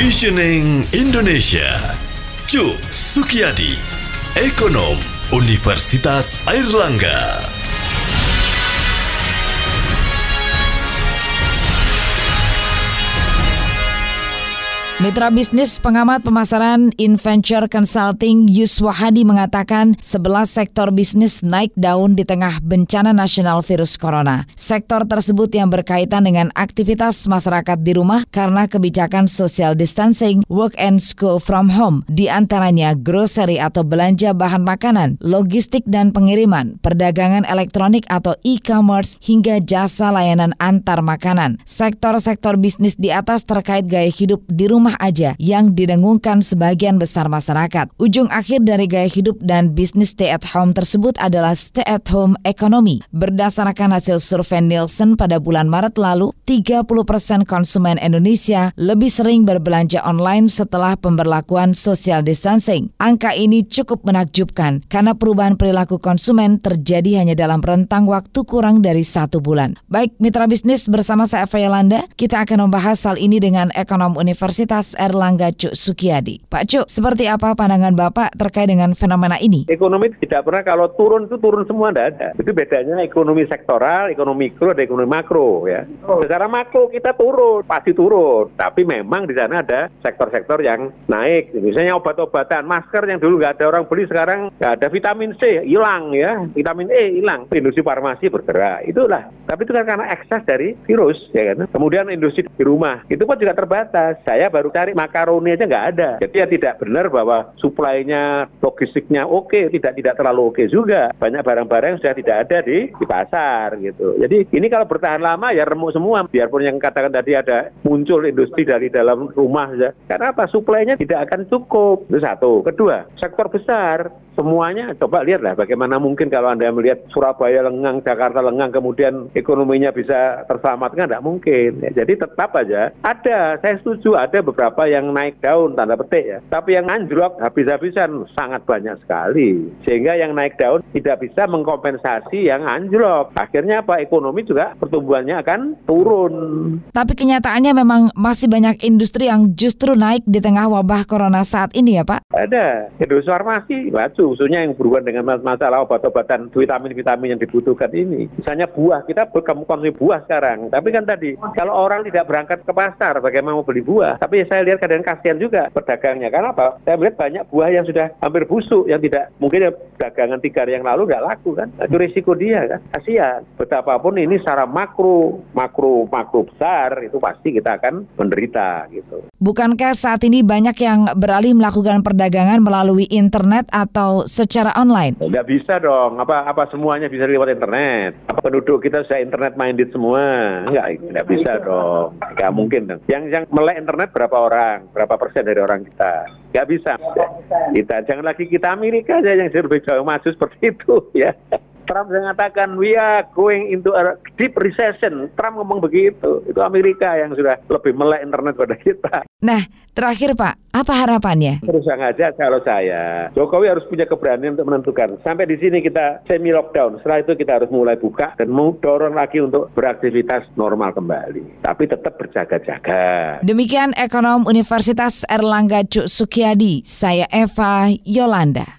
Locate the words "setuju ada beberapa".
133.84-134.88